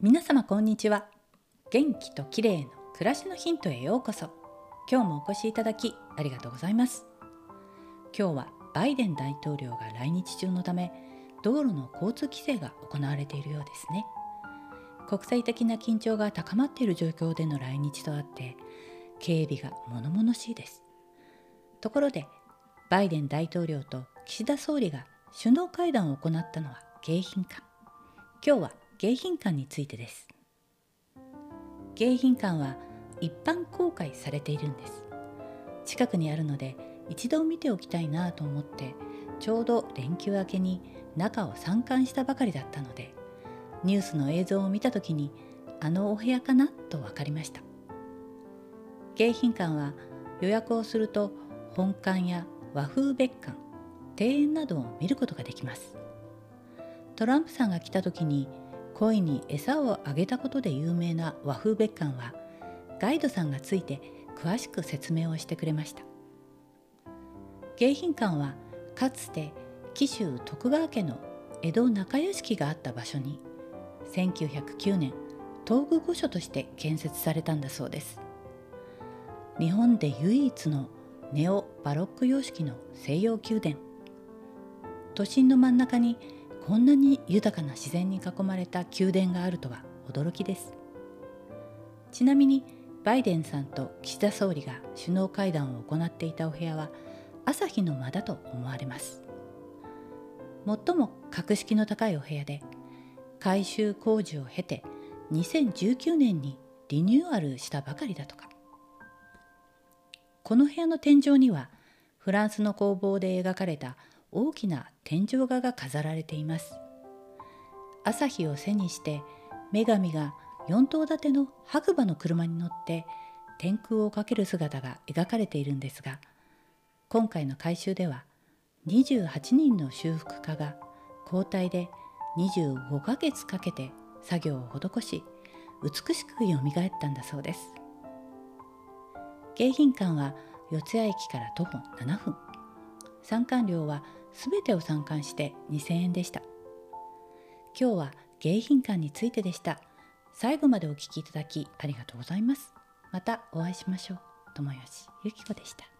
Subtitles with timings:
[0.00, 1.06] 皆様こんにちは。
[1.72, 4.30] 元気と綺麗の暮らしのヒントへようこそ。
[4.88, 7.04] 今日もお越しいただきありがとうございます。
[8.16, 10.92] 今日はバイデン大統領が来日中のため
[11.42, 14.06] 道路の交通規制が行われているようですね。
[15.08, 18.56] 国際的な緊張が高まっている状況での来日とあって
[19.18, 20.84] 警備が物々しいです。
[21.80, 22.24] ところで
[22.88, 25.06] バイデン大統領と岸田総理が
[25.36, 27.64] 首脳会談を行ったのは迎賓館。
[28.46, 30.26] 今日は迎賓館についてです。
[31.94, 32.76] 迎賓館は
[33.20, 35.04] 一般公開されているんです。
[35.84, 36.76] 近くにあるので
[37.08, 38.96] 一度見ておきたいなと思って
[39.38, 40.82] ちょうど連休明けに
[41.16, 43.14] 中を参観したばかりだったので
[43.84, 45.30] ニュースの映像を見た時に
[45.78, 47.60] あのお部屋かなと分かりました。
[49.14, 49.94] 迎賓館は
[50.40, 51.30] 予約をすると
[51.76, 53.56] 本館や和風別館
[54.18, 55.96] 庭園などを見ることができます。
[57.14, 58.48] トランプさんが来た時に
[58.98, 62.34] 恋に餌をあげたことで有名な和風別館は
[63.00, 64.00] ガイドさんがついて
[64.36, 66.02] 詳しく説明をしてくれました。
[67.76, 68.56] 迎賓館は
[68.96, 69.52] かつて
[69.94, 71.20] 紀州徳川家の
[71.62, 73.40] 江戸中屋敷があった場所に
[74.12, 75.12] 1909年
[75.64, 78.20] 東宮御所として建設されたんだそうです。
[79.60, 80.88] 日本で唯一の
[81.32, 83.76] ネオバロック様式の西洋宮殿。
[85.14, 86.16] 都心の真ん中に
[86.68, 90.74] こんなに豊かな自然に囲まれた宮殿があるとは驚きです。
[92.12, 92.62] ちなみに
[93.04, 96.90] バイデンさんと岸田総理が首脳会談を行っていたお部屋は
[97.46, 99.22] 朝日の間だと思われます。
[100.66, 102.60] 最も格式の高いお部屋で
[103.40, 104.84] 改修工事を経て
[105.32, 106.58] 2019年に
[106.90, 108.46] リニューアルしたばかりだとか。
[110.42, 111.70] この部屋の天井には
[112.18, 113.96] フランスの工房で描かれた
[114.30, 116.74] 大きな天井画が飾られています。
[118.04, 119.22] 朝日を背にして
[119.72, 120.34] 女神が
[120.68, 123.06] 4頭立ての白馬の車に乗って
[123.58, 126.18] 天空をかける姿が描かれているんですが
[127.08, 128.24] 今回の改修では
[128.86, 130.76] 28人の修復家が
[131.26, 131.88] 交代で
[132.38, 133.90] 25ヶ月かけて
[134.22, 135.24] 作業を施し
[135.82, 137.60] 美しくよみがえったんだそうです。
[139.56, 140.34] 迎賓館は
[140.70, 142.36] 四谷駅から徒歩7分。
[143.22, 144.02] 参観料は
[144.38, 146.42] 全てを参観して2000円でした。
[147.78, 149.80] 今日は迎賓館についてでした。
[150.32, 152.72] 最後までお聴きいただきありがとうございます。
[153.12, 154.20] またお会いしましょう。
[154.54, 155.97] 友吉ゆき子でした。